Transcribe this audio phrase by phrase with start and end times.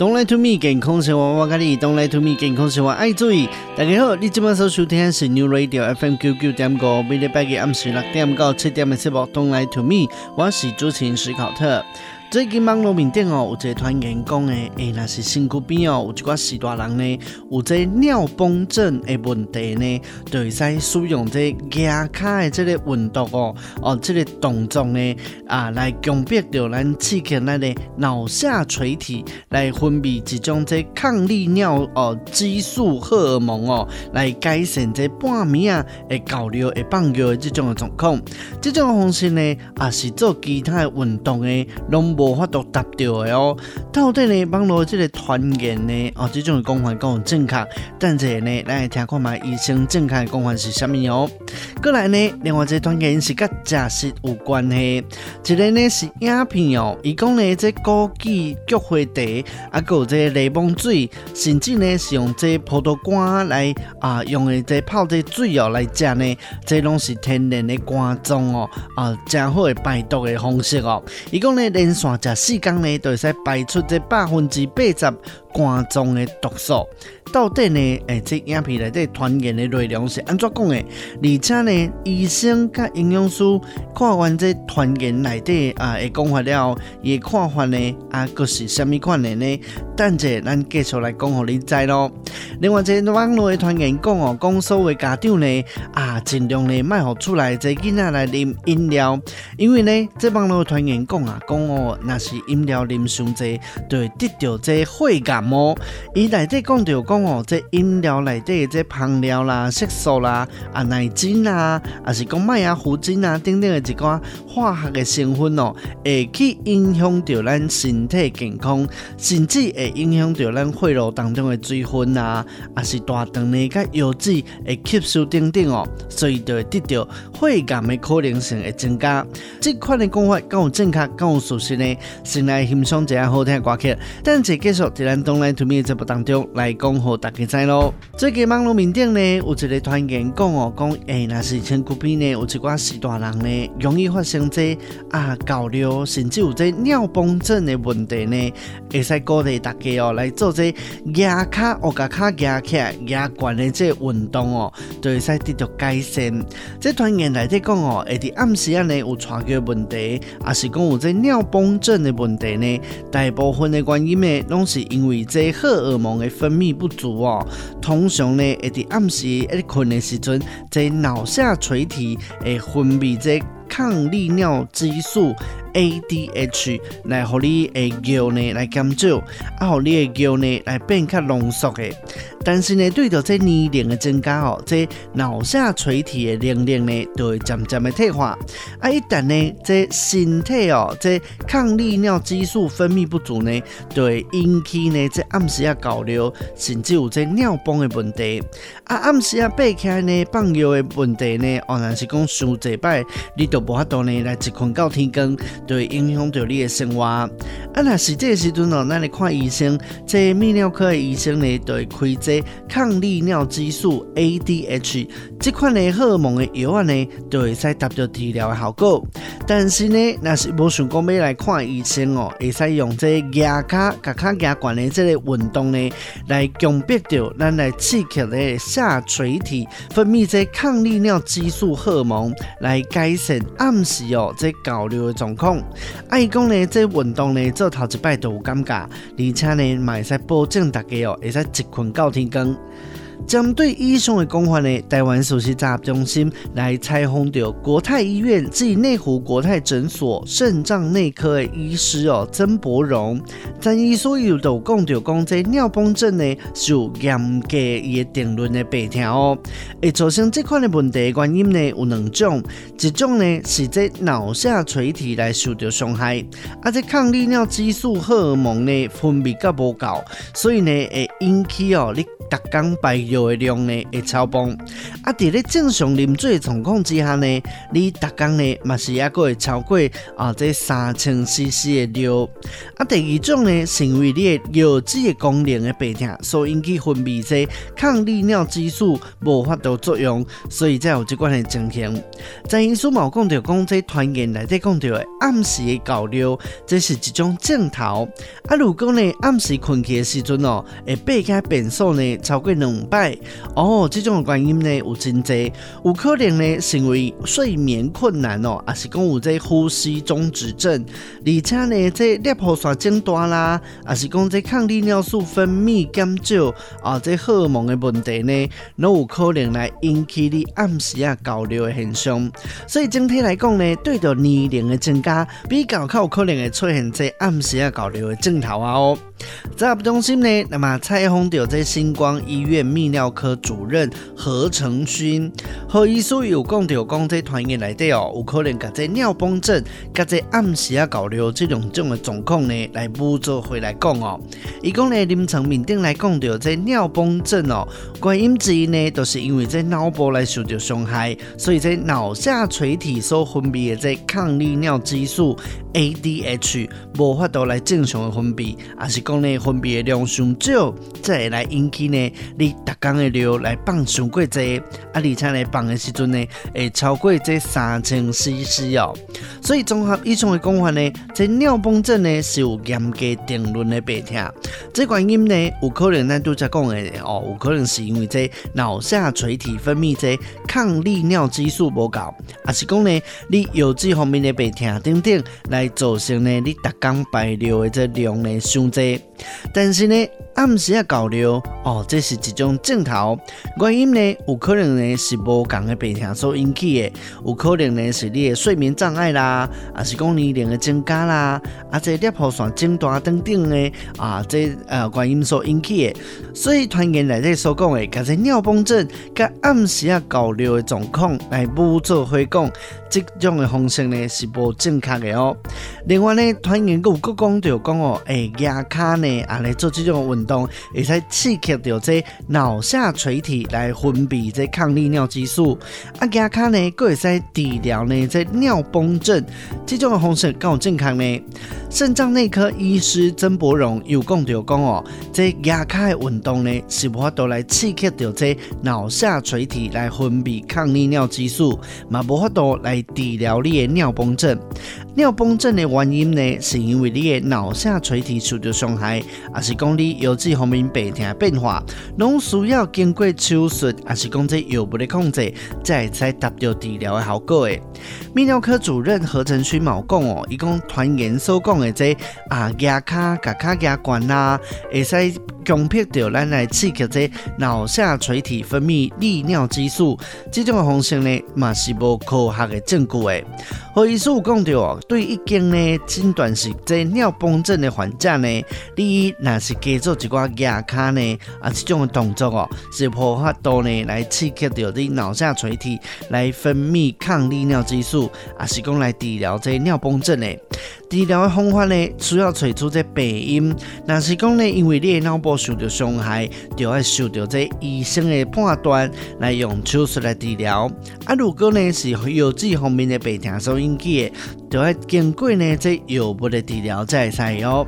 [0.00, 1.76] Don't lie to me，健康生活我教你。
[1.76, 3.46] Don't lie to me，健康生活爱注意。
[3.76, 9.18] 大家好，你今麦所收听是 New Radio FM 九九点五，每礼拜嘅暗时六点到七点嘅节目。
[9.30, 10.08] Don't lie to me，
[10.38, 11.84] 我是主持人史考特。
[12.30, 17.18] 最近网络面顶哦，有一个传言讲诶，诶、欸，若是身躯边哦，有一寡序大人呢，
[17.50, 25.16] 有这尿崩症的问题呢，就会使使用这压卡的这个运动哦，哦，这个动作呢，
[25.48, 38.22] 啊，来强迫着咱刺激咱的脑下垂体来分泌一种这抗利尿哦激素荷尔蒙哦，来改善这半暝啊会搞尿会放尿的这种的状况。
[38.60, 42.16] 这种方式呢，也，是做其他的运动的拢。
[42.20, 43.56] 无法度达到的哦，
[43.90, 44.44] 到底呢？
[44.52, 46.12] 网络这个传言呢？
[46.16, 47.66] 哦，这种讲法够正确，
[47.98, 51.30] 但是呢，来听看嘛，医生正确的讲法是啥物哦？
[51.82, 55.02] 过来呢，另外一个传言是甲食食有关系，
[55.46, 71.02] 一个呢是影片哦，伊讲呢这枸杞菊花茶啊，有这柠檬水，甚至呢是用这葡萄干来啊，用的这泡这水哦来食呢，这拢是天然的肝脏哦，啊，正好的排毒的方式哦。
[71.30, 72.09] 伊讲呢连续。
[72.22, 75.12] 食四天呢，就会使排出这百分之八十
[75.52, 76.86] 肝脏的毒素。
[77.32, 77.78] 到底呢？
[77.78, 80.76] 诶、欸，这影片内底传言的内容是安怎讲的？
[81.22, 83.44] 而且呢，医生甲营养师
[83.94, 89.60] 看完这传言内底啊，会讲法了，伊看法呢啊，佫是虾米款的呢？
[89.96, 92.10] 等者咱继续来讲，互你知咯。
[92.60, 99.16] 另外，这网络的传言讲哦，讲所有家长呢啊，尽量呢卖互出来这囡仔来啉饮料，
[99.56, 105.76] 因为呢，这网络的传言讲啊，讲哦，若是饮料啉伤济，就会得到这血癌哦。
[106.14, 107.20] 伊内底讲着讲。
[107.20, 114.18] 哦，这饮料内底这香料啦、色素啦、啊奶精啊，还是讲麦芽糊精啊等等的一寡
[114.48, 122.44] 化学的成分哦，会去影响到咱身体健康，甚至会影响到咱血路当中的水分啊，
[122.74, 127.06] 还是大肠内甲油脂会吸收等等哦，所以就会得到
[127.38, 129.24] 血癌的可能性会增加。
[129.60, 131.89] 这款的讲法够正确，够属实呢？
[132.24, 137.16] 先来欣赏一下好听的歌曲，等下继续在咱 Don't Lie to Me 节目当中来讲好。
[137.20, 144.78] 大家知咯，最近网络面顶呢，有一个传言讲哦，讲诶，那是身躯边呢，有一寡序大人呢，容易发生这
[145.10, 148.52] 啊高尿，甚至有这尿崩症的问题呢，
[148.90, 150.74] 会使鼓励大家哦来做这
[151.16, 154.72] 压卡哦，把卡压起来压关的这运动哦，
[155.02, 156.42] 就会使得到改善。
[156.78, 162.80] 这传言来底讲哦，会伫暗时啊呢有喘气问题，也是讲有这尿崩症的问题呢，
[163.10, 167.44] 大部分的原因呢，拢是因为这荷尔蒙的分泌不足哦。
[167.80, 175.34] 通常呢，会伫暗时一困的时阵，这脑下垂体会分泌这抗利尿激素。
[175.72, 179.18] ADH 来互你的尿呢来减少，
[179.60, 181.84] 啊，互你的尿呢来变较浓缩的。
[182.44, 188.38] 但是呢，对着这年龄的增加哦，这脑下垂体的年龄呢，就会渐渐的退化。
[188.78, 198.42] 啊，一旦呢，这身体哦，这抗利尿激素分泌不足呢，就会引起呢这暗时啊高尿，甚至有这尿崩的问题。
[198.84, 203.04] 啊，暗时啊爬起呢放尿的问题呢，哦，若是讲伤济摆，
[203.36, 205.36] 你都无法度呢来一困到天光。
[205.66, 207.02] 就会影响到你的生活。
[207.02, 207.28] 啊，
[207.74, 215.08] 那是这个时阵哦，咱来看医生，这泌尿科的医生呢，就会开这抗利尿激素 ADH
[215.40, 219.04] 这款的荷尔蒙的药啊呢，就会使达到治疗的效果。
[219.48, 225.90] 但是呢，那是无想讲要来看医生哦，会使用这压卡、甲卡压关的这个运动呢，
[226.28, 235.60] 来强迫着咱来刺激的下垂体分泌这抗利尿激素荷尔蒙，来改善暗时哦这高尿的状况。
[236.08, 242.56] 爱讲呢，这运动呢做头一摆都有感觉，而且呢，嘛会使保证大家哦会使一困到天光。
[243.26, 253.20] 针对医生的讲法呢，台湾首席杂中心来采访到国泰医院暨内湖国泰诊所肾脏内科的医师哦曾博荣，
[253.60, 259.38] 曾医师有都讲到讲这尿崩症呢是有严格的定论的白条哦，
[259.80, 262.42] 会造成这款的问题的原因呢有两种，
[262.80, 266.24] 一种呢是这脑下垂体来受到伤害，
[266.62, 270.02] 啊这抗利尿激素荷尔蒙呢分泌较无够，
[270.34, 273.09] 所以呢会引起哦你逐工排。
[273.10, 274.48] 尿的量呢会超标。
[275.02, 277.42] 啊，伫咧正常啉水的状况之下呢，
[277.72, 279.78] 你逐工呢嘛是抑阁会超过
[280.16, 282.28] 啊这三千 CC 的尿。
[282.76, 292.02] 啊，第二种呢是因为你的尿质的功能的白疼，所引起分泌这抗利尿激素无法度作用，所以才有这款的情形。
[292.48, 298.08] 在医书嘛有讲到讲这团员内底讲到的暗时的搞尿，这是一种症头。
[298.46, 302.99] 啊，如果呢暗时困去的时阵哦，会背开变数呢超过两百
[303.54, 305.52] 哦，这种原因呢有真侪，
[305.84, 310.84] 有可能呢是因为睡眠困难哦，也是讲有这呼吸中止症，
[311.24, 318.48] 而且呢这尿泡刷增大啦，也是讲这抗利尿素分泌减少啊，这荷尔蒙的问题呢，
[318.80, 322.30] 都有可能来引起你暗时啊搞尿的现象。
[322.66, 328.98] 所以整体来讲呢，对着年龄的增加，比较较有可能会出现这暗时啊搞尿的症头啊哦。
[329.56, 335.30] 在中心呢，那么采访到这星光医院泌尿科主任何成勋，
[335.68, 339.62] 何医师有讲到讲这团员内底哦，有可能甲这尿崩症、
[339.92, 344.18] 甲这暗时啊搞尿这两种的状况呢，来补做回来讲哦。
[344.62, 347.68] 伊讲呢，临床面顶来讲到这尿崩症哦，
[348.02, 355.36] 原因之一呢，都是因为这脑部来受到伤害，所以这脑下垂体所分泌的这抗利尿激素
[355.74, 359.02] ADH 无法度来正常的分泌，也是。
[359.10, 360.72] 讲呢，分泌的量上少，
[361.02, 364.64] 才会来引起呢，你逐工的尿来放上过济，啊，
[364.94, 366.24] 而且呢放的时阵呢，
[366.54, 368.96] 会超过这三千 CC 哦。
[369.42, 374.24] 所以综合以上的讲法呢，这尿崩症呢是有严格定论的白听。
[374.72, 380.16] 这原因呢，有可能咱拄则讲的哦，有可能是因为这脑下垂体分泌这
[380.46, 382.14] 抗利尿激素无够，
[382.44, 388.99] 还是讲呢，你有这方面的白听等等，来造成呢，你逐工排尿的这量呢上济。
[389.52, 390.08] 但是呢，
[390.40, 391.34] 暗时啊交流
[391.64, 393.18] 哦，这是一种症头。
[393.58, 396.92] 原因呢，有可能呢是无共的病情所引起的，
[397.26, 401.38] 有可能呢是你的睡眠障碍啦，啊是讲年龄的增加啦，
[401.70, 406.00] 啊这尿泡腺增大等等呢，啊这呃原因所引起的。
[406.32, 412.50] 所以团员内底所讲的，甲这尿崩症、甲暗时啊交流的状况来不做回讲，
[412.88, 415.36] 这种的方式呢是不正确的哦。
[415.84, 419.10] 另外呢，团员有阁讲到讲哦，诶牙卡呢。
[419.28, 425.58] 啊，来做这种运动，会使刺激到这脑下垂体来分泌这抗利尿激素。
[425.98, 429.24] 啊，加卡呢，佫会使治疗呢这尿崩症。
[429.66, 431.22] 这种方式够健康呢？
[431.68, 444.38] 肾脏内科医师曾博荣有讲到讲哦，这加卡的运动呢，是无法度来刺激到这脑下垂体来分泌抗利尿激素，嘛无法度来治疗你的尿崩症。
[445.00, 448.98] 尿崩症的原因呢，是因为你的脑下垂体受到伤害。
[449.34, 451.62] 也是讲你腰子方面白天变化，
[451.96, 455.32] 拢需要经过手术，也是讲这药物的控制，
[455.64, 457.58] 才会才达到治疗的效果的。
[458.14, 461.96] 泌尿科主任何成勋毛讲哦，伊讲团员所讲的这
[462.28, 464.38] 啊牙卡、甲卡牙关啦，
[464.70, 465.14] 会使
[465.46, 469.98] 强迫着咱来刺激这脑下垂体分泌利尿激素，
[470.30, 473.24] 这种的方式呢，嘛是无科学的证据的。
[473.72, 478.44] 何医师有讲到哦，对已经呢诊断是这尿崩症的患者呢，
[478.74, 485.78] 你若是加做一寡压卡呢，啊，这种的动作哦，是无法度呢来刺激到你脑下垂体
[486.08, 490.36] 来分泌抗利尿激素，啊，是讲来治疗这尿崩症的。
[490.90, 493.54] 治疗的方法呢，需要找出这病因。
[493.86, 500.68] 若是讲呢，因为你的脑部受到伤害，就要受到这医生的判断来用手术来治疗。
[501.04, 504.12] 啊，如果呢是腰子方面的病痛所引起的，
[504.50, 507.66] 就要经过呢这药物的治疗才会使用。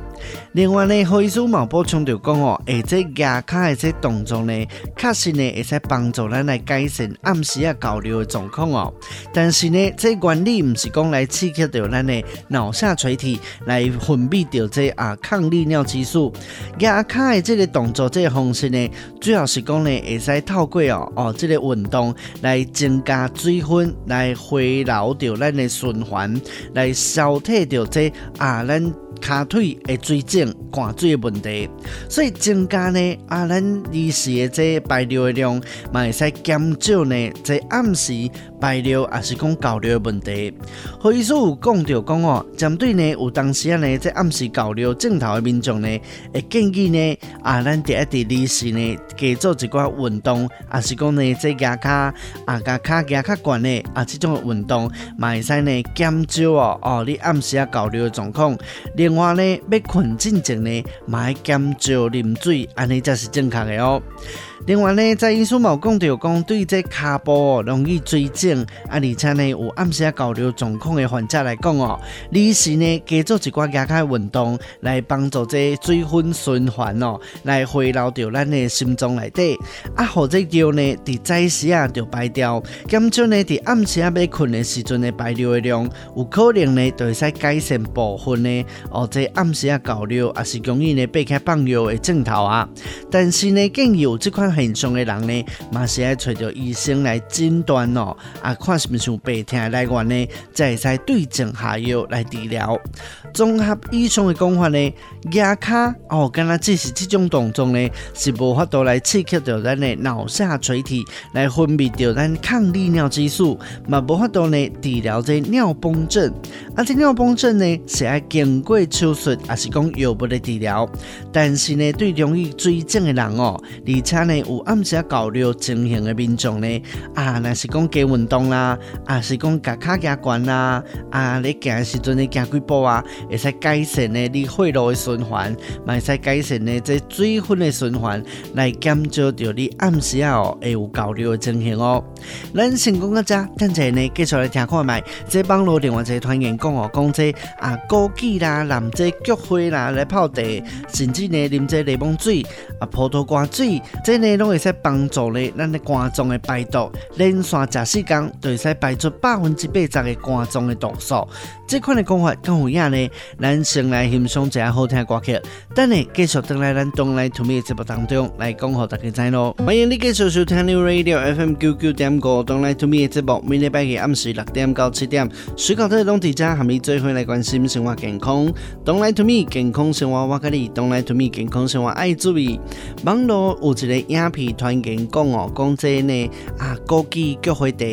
[0.51, 4.53] 另外呢，何医师嘛补充就讲哦，诶，这牙卡的这动作呢，
[4.97, 8.93] 确实呢会使帮助咱来改善暗时啊搞尿的状况哦。
[9.33, 16.33] 但是呢，这原理唔是讲来刺激到咱的脑下垂体来分泌掉这啊抗利尿激素。
[16.79, 26.39] 牙卡的这个动作这个方式呢，主要是讲呢会使透过哦哦这个运动来增加水分，来回流掉咱的循环。
[26.73, 31.69] 来消退掉这啊，咱骹腿的水肿、汗水的问题，
[32.09, 35.55] 所以增加呢啊，咱日时的这排尿的量，
[35.93, 40.53] 嘛会使减少呢这暗时排尿也是讲交流的问题。
[40.99, 45.87] 何医师有讲到讲哦，针对呢有当时啊呢这暗时搞尿症头的民众呢，
[46.33, 52.13] 会建议呢啊，咱第一第二时呢加做一寡运动，也是讲呢这牙卡
[52.45, 58.57] 啊牙卡牙卡管呢啊这种运动，嘛会使呢减少哦哦你暗时啊交流的状况。
[58.97, 64.01] 另另外呢，要困进前呢，买减少啉水，安尼才是正确的哦。
[64.65, 71.99] 另外呢，在医书冇讲到讲对这脚部容易水肿，啊，而且呢有暗时交流状况的患者来讲哦，
[72.31, 79.59] 你是呢加做一寡加开运动来帮助这水分循环哦，来回流到咱的心脏内底，
[79.95, 92.69] 啊，或者叫呢伫早时啊就排掉，减少呢伫暗时啊要困的时阵的排尿的量，有可能呢就会使改善部分呢哦，这暗时啊交流也是容易呢被开放尿的镜头啊，
[93.11, 94.53] 但是呢更有这款。
[94.53, 102.79] 现象的人呢，嘛是要找着医生来诊断哦，啊，看是不是有白天来源呢，再会对症下药来治疗。
[103.33, 104.93] 综合以上的讲法呢，
[105.31, 113.57] 压卡哦，敢若只是这种动作呢，是无法度来刺激到咱的脑下垂体来分泌掉咱抗利尿激素，
[113.87, 116.31] 嘛无法度呢治疗这尿崩症。
[116.75, 120.87] 啊，这尿崩症呢是要经过手术，也是讲药物的治疗？
[121.31, 124.43] 但是呢，对容易水肿的人哦，而且呢。
[124.43, 126.81] 有暗时交流情形的民众呢，
[127.15, 138.21] 啊，若是讲加运动啦，啊，是讲加卡加悬啦，啊，你行时阵你行几步啊，会使改善呢你血路的循环，嘛会使改善呢这水分的循环，
[138.53, 142.03] 来减少掉你暗时啊哦会有交流的情形哦。
[142.53, 150.41] 咱先讲到这，等下呢继续来听看卖，这网络另外一个团员讲哦，讲这啊枸杞啦，淋这菊花啦来泡茶，
[150.93, 152.43] 甚至呢啉这柠檬水，
[152.79, 154.33] 啊葡萄干水，这呢。
[154.43, 161.25] 都会使帮助咧，咱的肝脏的排毒，连续食四天，就会使排出百分之八十的肝脏的毒素。
[161.67, 163.09] 这款的讲法更有影呢。
[163.39, 165.39] 咱先来欣赏一下好听的歌曲，
[165.73, 169.55] 等下继续等来咱 Don't Lie To Me 的节目当中来讲，给大家知咯。
[169.65, 178.51] 欢迎你继续收听 New Radio FM 九九点五 Don't Lie To Me 的节目，每礼拜日暗时六点到七点，水果特东迪家和你做伙来关心生活健康。
[178.85, 182.59] Don't Lie To Me 健康生活我跟你，Don't Lie To Me 健康生活爱注意。
[183.05, 187.85] 网络有一个影片团员讲哦，讲这呢啊枸杞菊花茶，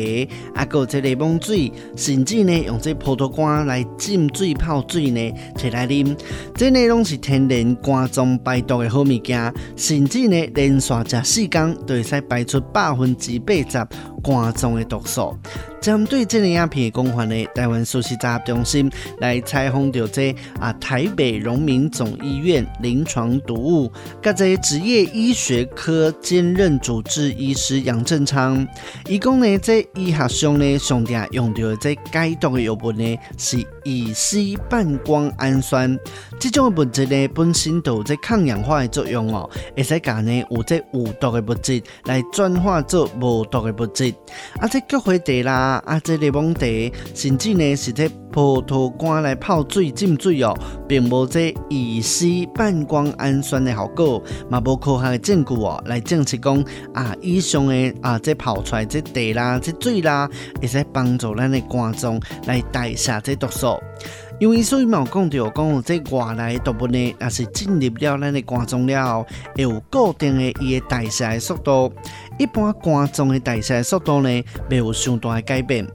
[0.55, 6.17] 啊有这柠檬水，甚至呢用这葡萄干来浸水泡水呢，摕来啉。
[6.55, 13.87] 这内容是天然肝脏排毒的好物件，甚至呢连续食四天，就会使排出百分之八十
[14.23, 15.35] 肝脏的毒素。
[15.81, 18.87] 针对这个影片的讲法呢，台湾素食杂中心
[19.19, 23.91] 来采访到这啊台北荣民总医院临床毒物，
[24.21, 28.65] 甲这职业医学科兼任主治医师杨正昌，
[29.07, 35.97] 伊讲呢，这医学上呢，上常用到的这解毒的药物呢，是乙醯半胱氨酸。
[36.39, 44.13] 这种物质呢，本身都有这抗氧化的作用哦，会使讲呢有这有毒的物质来转化做无毒的物质。
[44.59, 45.83] 啊，这菊花茶啦。
[45.85, 50.57] 啊，这柠檬茶，甚至呢是这葡萄干来泡水浸水哦，
[50.87, 60.29] 并无这乙醯半胱氨酸的效果，嘛无科学的证据哦来证实讲啊，以上的啊这泡出来这茶啦、这水啦，
[60.61, 63.70] 会使帮助咱的肝脏来代谢这毒素。
[64.39, 71.93] 因为所以嘛讲到讲这外来动物呢，也是进入了咱的肝脏了后，会有固定的伊的代谢速度。
[72.39, 75.87] 一般肝脏的代谢速度呢，没有相大的改变。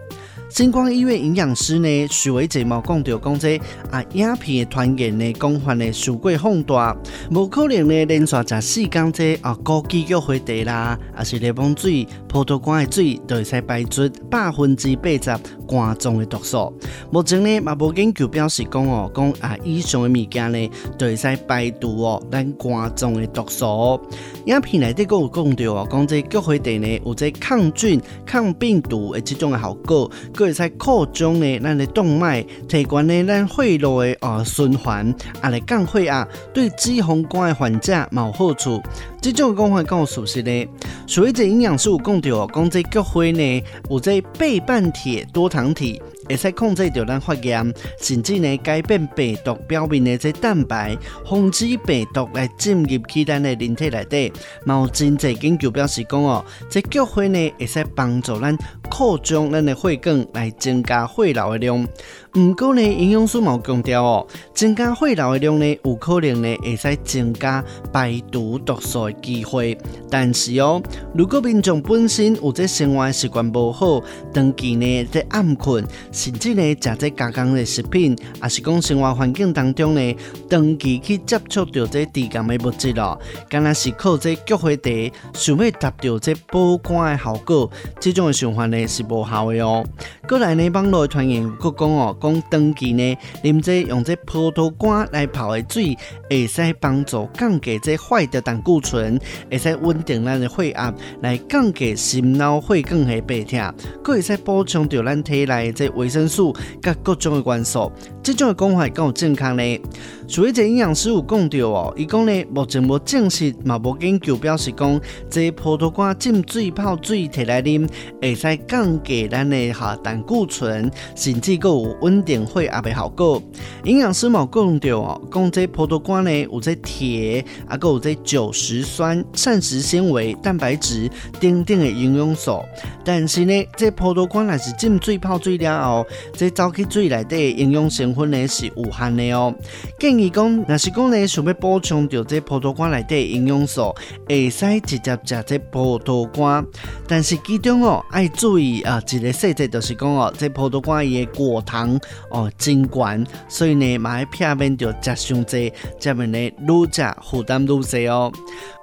[0.56, 3.60] 新光医院营养师呢，许维杰毛讲到讲这
[3.90, 6.96] 啊，鸦片的团员呢，广泛的受过放大，
[7.30, 16.72] 无可能呢连续食四天这啊枸杞菊花茶啦，啊是柠檬水、葡萄干的水，都会使排出百分之八十肝脏的毒素。
[17.10, 24.00] 目前呢，嘛无研究表示讲哦，讲啊以上的物件呢，都会使排毒哦，咱肝脏的毒素。
[24.46, 30.10] 鸦片内底阁有讲到哦，讲这菊花茶呢，有这抗菌、抗病毒的这种的效果。
[30.46, 38.80] 会使扩张呢，咱的动脉，提高呢咱血路的哦循环，啊来降血压，对脂肪肝的患者冇好处。
[39.20, 40.66] 这种讲法够熟悉呢。
[41.04, 46.00] 所以这营养素有讲到，讲这菊花呢有这倍半铁多糖体。
[46.28, 54.32] 会使控制着咱发炎，甚至呢改变病毒表面的这蛋白，防止病毒来进入去咱的人体内底。
[54.66, 58.56] 有真济研究表示讲哦，这菊花呢会使帮助咱
[58.90, 61.86] 扩张咱的血管，来增加血流的量。
[62.32, 69.76] 不过呢，营养师冇强调哦，增加血流的量呢，有可能呢会使增加排毒毒素的机会。
[70.10, 70.82] 但是哦，
[71.14, 74.02] 如果民众本身有这生活习惯不好，
[74.34, 80.16] 长期呢在暗困，甚至呢食这加工的食品，也是讲生活环境当中呢，
[80.50, 84.90] 长期去接触到这低甘的物质哦，敢若是靠这菊花茶，
[85.32, 89.86] 想要达到这补肝的效果，这种的循环呢是无效的哦。
[90.26, 95.96] 过来呢，网络传言佫讲哦，讲长期呢，啉这用这葡萄干来泡的水，
[96.28, 99.16] 会使帮助降低这坏的胆固醇，
[99.48, 103.58] 会使稳定咱的血压，来降低心脑血管的病痛，
[104.02, 106.52] 佫会使补充到咱体内这维生素
[106.82, 107.92] 甲各种的元素。
[108.20, 109.80] 这种的讲法够健康呢？
[110.28, 117.88] 所以这营养师有讲到哦，伊讲呢，目前无证实嘛，无研究表示讲，这葡萄干浸水泡水摕来啉，
[118.20, 123.40] 会使降低咱的哈胆固醇，甚至佫有稳定血压的效果。
[123.84, 131.08] 营养师嘛讲到哦，讲这葡萄干呢有这铁，啊佫有这酒石酸、膳食纤维、蛋白质
[131.40, 132.60] 等等的营养素。
[133.04, 139.54] 但是呢，这葡萄干若是浸水泡水了后，这走去水内底营养成分呢是有限的哦。
[140.00, 143.94] 建议讲，若是讲呢想要补充着这葡萄干内底营养素，
[144.28, 146.64] 会使直接食这葡萄干。
[147.08, 151.98] 但是其中哦，爱注意啊，一个细节就是讲哦，这葡萄干伊的果糖
[152.30, 158.30] 哦真悬，所以呢，嘛要避免着食伤济，这样呢，愈食负担愈济哦。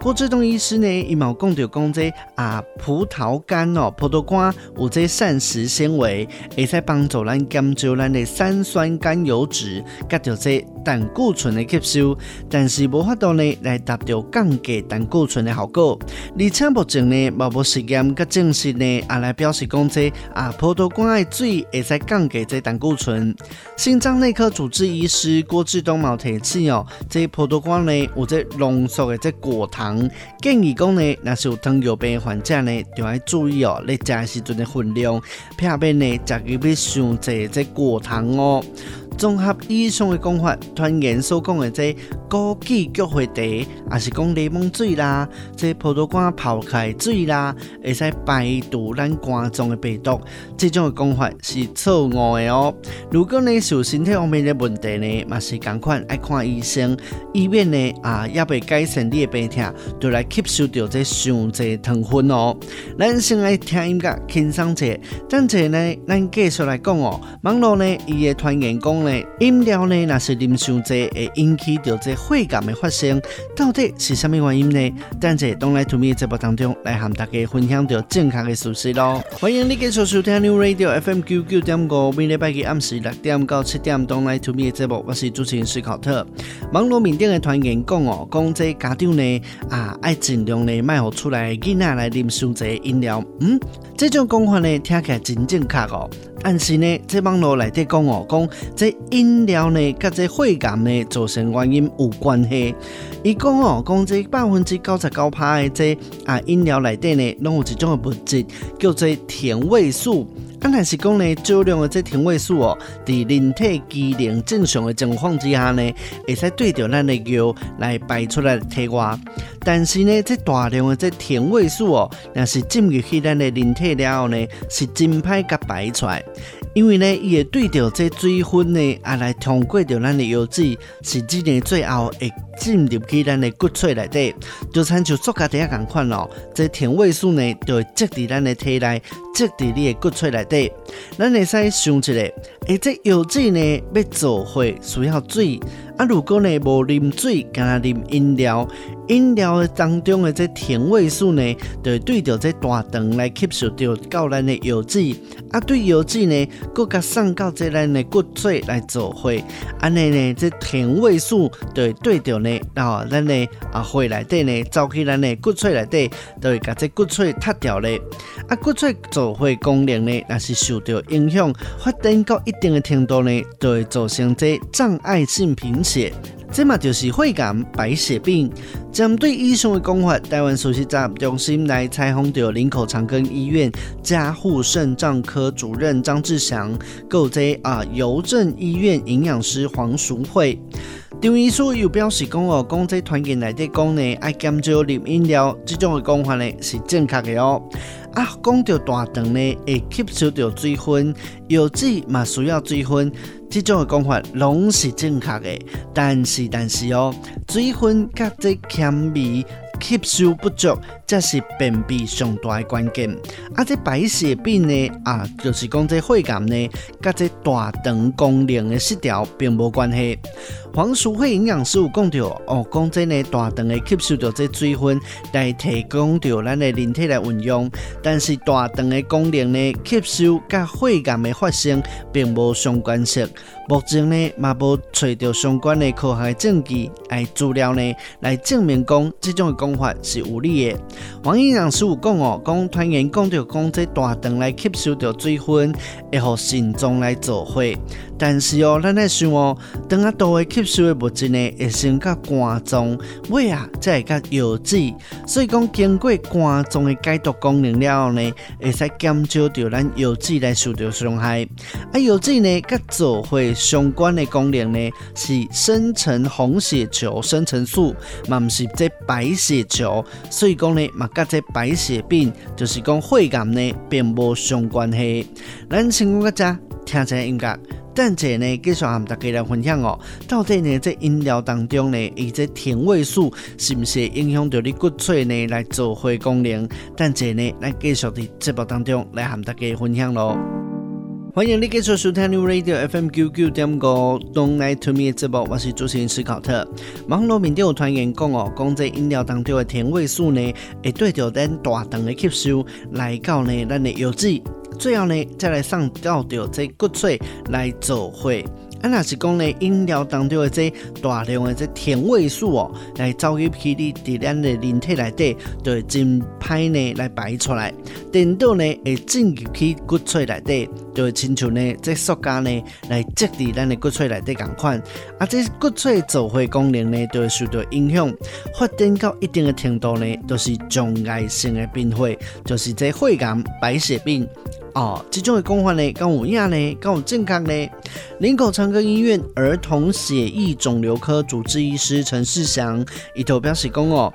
[0.02, 12.18] 郭志东医师呢，伊嘛有讲到讲这啊，葡萄干哦，葡萄干有这膳食纤维，会使帮助咱减少咱的三酸甘油脂，甲着这胆固固醇的吸收，
[12.50, 15.98] 但是无法度呢来达到降低胆固醇的效果。
[16.38, 23.34] 而且目前呢，嘛无实验甲证实呢，也来表示讲这啊，葡萄干的水会使降低这胆固醇。
[23.78, 30.10] 心脏内科主治医师郭志东嘛提醒哦，这葡萄干呢有这浓缩的这果糖，
[30.42, 35.22] 建议讲呢，若是有糖尿病患者呢，就要注意哦，你食时阵的分量，
[35.58, 38.62] 避免呢食入去上济这果糖哦。
[39.18, 41.96] 综合以上的讲法，传言所讲的这
[42.30, 50.20] 枸杞菊花茶，也是讲柠檬水啦，这葡萄干泡开水啦，会使排毒咱肝脏的病毒，
[50.58, 52.74] 这种的讲法是错误的哦。
[53.12, 56.98] 如果你是有身体方面的问题呢，嘛是赶快爱看医生，
[57.34, 59.64] 以免呢啊也未改善你的病痛，
[60.00, 62.56] 就来吸收到这上侪糖分哦。
[62.98, 64.86] 咱先来听音乐轻松者，
[65.30, 67.20] 等者呢，咱继续来讲哦。
[67.44, 69.24] 网络呢，伊的传言讲。
[69.40, 73.22] 饮料呢，若是啉伤济，会引起到这血癌的发生，
[73.56, 74.94] 到底是什么原因呢？
[75.20, 79.22] 等在东来 to me 节目当中来和大家分享到正确的事实咯。
[79.40, 86.26] 欢迎你继续收听 New Radio FM 九九点五，每礼拜日暗时六点到七点，东来 to me 节目，我是主持人斯考特。
[86.72, 93.60] 网络面顶的团员讲哦，讲这家长呢啊，爱尽量呢卖好出来囡仔来啉伤济饮料，嗯，
[93.98, 96.10] 这种讲法呢听起来真正确哦。
[96.46, 102.74] 但是呢，这网络内底讲哦，讲这饮料呢，甲这血癌呢造成原因有关系。
[103.24, 108.46] 伊讲哦，讲这百分之九十九趴的这啊饮料内底呢，拢有一种的物质
[108.80, 110.28] 叫做甜味素。
[110.60, 115.94] 啊，但是讲呢，少量的这甜味素哦，在人体机能正常的情况之下呢，
[116.26, 119.18] 会使对着咱的尿来排出来体外。
[119.60, 126.24] 但是呢，这大量的这甜味素哦，若是进入去咱的人体了后呢，是真歹甲排出来。
[126.74, 134.34] 因为呢，伊会对着这水分呢，啊来通过着咱的油脂，甚至呢最后会进入去咱的骨髓内底，
[134.74, 136.28] 就参像塑胶袋一款哦。
[136.54, 139.02] 这甜味素呢，就会积伫咱的体内，
[139.36, 140.72] 积伫你的骨髓内底。
[141.18, 142.12] 咱会使想一下，
[142.68, 145.60] 诶，这油脂呢要做会需要水。
[145.98, 148.68] 啊，如果呢无啉水，干那啉饮料，
[149.10, 155.16] 饮料当中的这甜味素呢，就会对着这大肠来吸收到到咱的油脂，
[155.52, 159.32] 啊，对油脂呢，搁甲送到这咱的骨髓来做伙，
[159.80, 168.02] 安尼呢，这甜味素就会对着呢，啊，咱的啊血内底呢，走去咱的骨髓内底，就会甲这骨髓塌掉咧，
[168.48, 176.14] 啊，骨髓做伙功能呢，若是受到影响，发展到一定的程度呢，就会造成这障碍性贫血，
[176.52, 178.50] 这嘛就是血癌白血病。
[178.92, 183.72] 针对医生的讲法，台湾首席杂中心来采访到林口长庚医院
[184.04, 186.72] 加护肾脏科主任张志祥，
[187.10, 190.60] 购在啊邮政医院营养师黄淑慧。
[191.22, 197.62] 张医师又表示讲哦，讲这团员内底讲呢，爱减少啉饮料，这种的讲法呢是正确的哦。
[198.14, 201.14] 啊，讲到大肠呢会吸收到水分，
[201.48, 203.12] 油脂嘛需要水分。
[203.50, 205.60] 这种的讲法拢是正确的，
[205.94, 207.14] 但是但是哦，
[207.50, 209.46] 水分甲这纤维
[209.80, 213.16] 吸收不足，才是便秘上大的关键。
[213.56, 216.70] 啊，这白血病呢，啊，就是讲这血癌呢，
[217.02, 220.18] 甲这大肠功能的失调并无关系。
[220.76, 225.00] 黄淑惠营养师有讲到哦，讲真呢，大肠会吸收到这水分
[225.32, 227.70] 来提供到咱的人体来运用，
[228.02, 231.80] 但是大肠的功能呢，吸收甲血癌的发生
[232.12, 233.28] 并无相关性。
[233.70, 240.80] 目前呢，嘛无找到相关的科学证据来资料呢，来证明讲这种的讲法是有理的。
[241.24, 245.72] 黄营养师有讲哦，讲团员讲到讲这大肠来吸收到水分，
[246.12, 247.78] 会互肾脏来造血。
[248.26, 249.58] 但是哦，咱来想哦，
[249.90, 252.98] 当啊多的吸收的物质呢，会先甲肝脏，
[253.30, 254.78] 尾啊再会甲腰子，
[255.28, 261.46] 所以讲经过肝脏的解毒功能了后呢，会使减少掉咱腰子来受到伤害。
[261.92, 267.94] 啊，腰子呢，甲造血相关的功能呢，是生成红血球生成素，
[268.30, 275.28] 嘛毋是这白血球，所以讲呢，嘛甲这白血病，就是讲血癌呢，并无相关系。
[275.70, 276.58] 咱先讲个只。
[276.86, 277.60] 听一下音乐，
[277.94, 280.00] 等者呢，继续和大家来分享哦。
[280.28, 286.68] 到底呢，在饮料当中呢，伊这甜味素是不是影响到你骨髓呢来做血功能？
[286.96, 290.63] 等者呢，咱继续在节目当中来和大家分享喽。
[291.36, 293.88] 欢迎你继续收听 New Radio FM 九九点歌
[294.36, 296.64] ，Don't Lie to Me 的节目，我是主持人史考特。
[297.08, 304.40] 网络面有团员讲哦，讲这饮料当中的甜味素呢，会对着咱大肠的吸收来到呢，咱的油脂。
[304.78, 307.20] 最后呢，再来上到着这骨髓
[307.50, 308.46] 来做会。
[308.84, 317.74] 啊，若是讲咧，饮料当中的这大量的这甜味素哦，来走入去你伫咱的人体内底，就会真歹呢来排出来。
[318.12, 324.78] 等到呢会进入去骨髓内底，就会亲像呢这塑胶呢来积伫咱的骨髓内底共款。
[325.18, 328.14] 啊，这骨髓造血功能呢，就会受到影响，
[328.60, 334.28] 发展到一定的程度呢，就是障碍性的病变，就是这血癌、白血病。
[334.74, 337.70] 哦，这种的讲法呢，敢有影呢，敢有正确呢？
[338.20, 342.84] 林口长庚医院儿童血液肿瘤科主治医师陈世祥，
[343.14, 344.12] 伊就表示讲哦，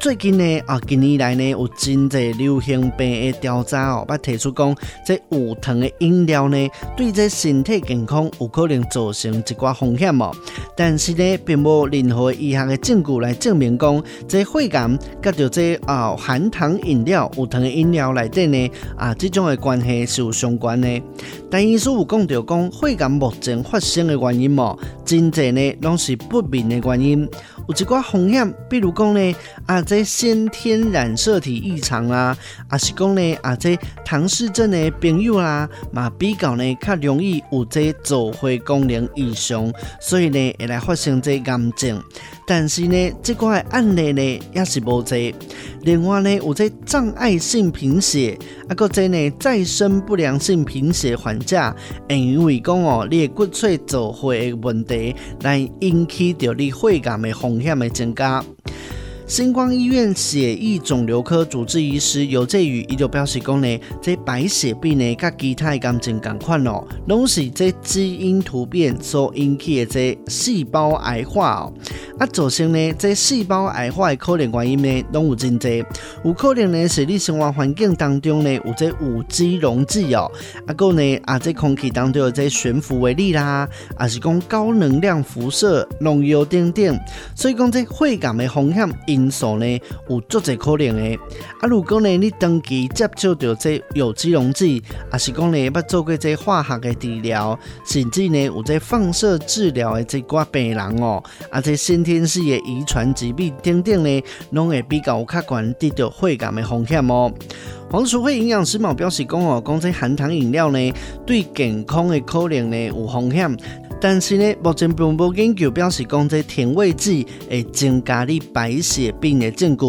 [0.00, 4.74] 最近呢，啊，近年来呢，有真侪流行病的调查哦，捌提出讲，
[5.06, 10.32] 这无糖的饮料呢，对这身体健康有可能造成一寡风险哦。
[10.76, 19.99] 但是呢，并无任何医学的证据来证明讲，这血癌甲着这啊含糖饮料、无糖的饮料内底呢，啊，这种的关系。
[20.06, 21.02] 是有相关的，
[21.50, 27.28] 但医师有讲到讲，肺癌目前发生的原因哦，真济呢拢是不明的原因，
[27.68, 32.36] 有一寡风险，比如讲呢，啊这先天染色体异常啊，
[32.68, 42.02] 啊是讲呢，啊这唐氏症的朋友啦，嘛比较呢较容易有这造血功能异常，所以呢会来发生这癌症。
[42.46, 45.16] 但是呢，这块案例呢也是无多。
[45.82, 48.36] 另外呢，有这障碍性贫血，
[48.68, 51.74] 啊，搁这呢再生不良性贫血患者，
[52.08, 58.44] 会因为讲哦，你的骨髓造血的问题，来引起着你血癌的风险的增加。
[59.26, 71.72] 星光医院血液肿瘤科主治医师游介宇伊就表示讲呢，这白血病呢，甲其他的癌症同款哦，拢是这基因突变所引起的这细胞癌化哦。
[72.20, 75.70] 啊，造成呢，这细胞癌化的可能原因呢，拢有真多，
[76.22, 80.30] 有可能呢，是你生活环境当中呢，有这有机溶剂哦，
[80.66, 87.00] 啊，搁呢，啊，这空气当中有这悬浮微粒啦，啊，是讲高能量辐射、农药等等，
[87.34, 89.80] 所以讲这血癌的风险因素呢，
[90.10, 91.18] 有足侪可能的。
[91.62, 107.32] 啊，如果呢，你长期接触到这有机溶剂，啊，是讲呢，捌做过这化学的治疗，甚至呢，有这放射治疗的这挂病人哦，啊，这身体天性的遗传疾病等等呢，拢会比较有较悬得到肺癌的风险哦。
[107.90, 110.92] 黄淑惠营养师嘛表示讲哦，讲这含糖饮料呢，
[111.26, 113.56] 对健康的可能呢有风险。
[114.02, 119.84] 但是呢，目前并无研究表示讲这甜味剂会增加你白血病的证据。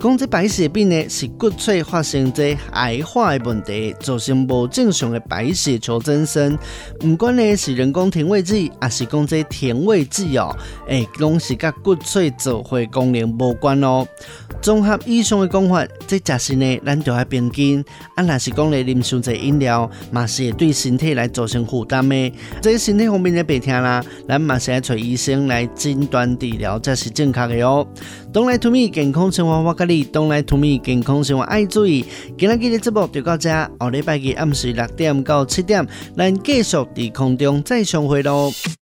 [0.00, 6.56] 讲这白血病呢是骨髓发生这癌化的问题，造成无正常的白血球增生。
[7.00, 14.06] 不管呢是人工甜味剂，还是讲这甜味剂哦，诶，拢是甲骨髓造血功能无关哦。
[14.62, 17.84] 综合以上的讲法，这假使呢，咱就要平均。
[18.14, 22.32] 啊，若是讲咧啉伤济饮料，嘛是会对身体来造成负担的。
[22.62, 23.44] 这身体方面的。
[23.50, 27.84] 别听啦，咱马上来找医生来诊断治疗，才是正确的哦。
[28.32, 30.04] Don't lie to me，健康生活我教你。
[30.04, 32.04] Don't lie to me，健康生活爱注意。
[32.38, 35.84] 今日的节目就到这，下礼拜日暗时六点到七点，
[36.16, 38.52] 咱继续伫空中再相会喽。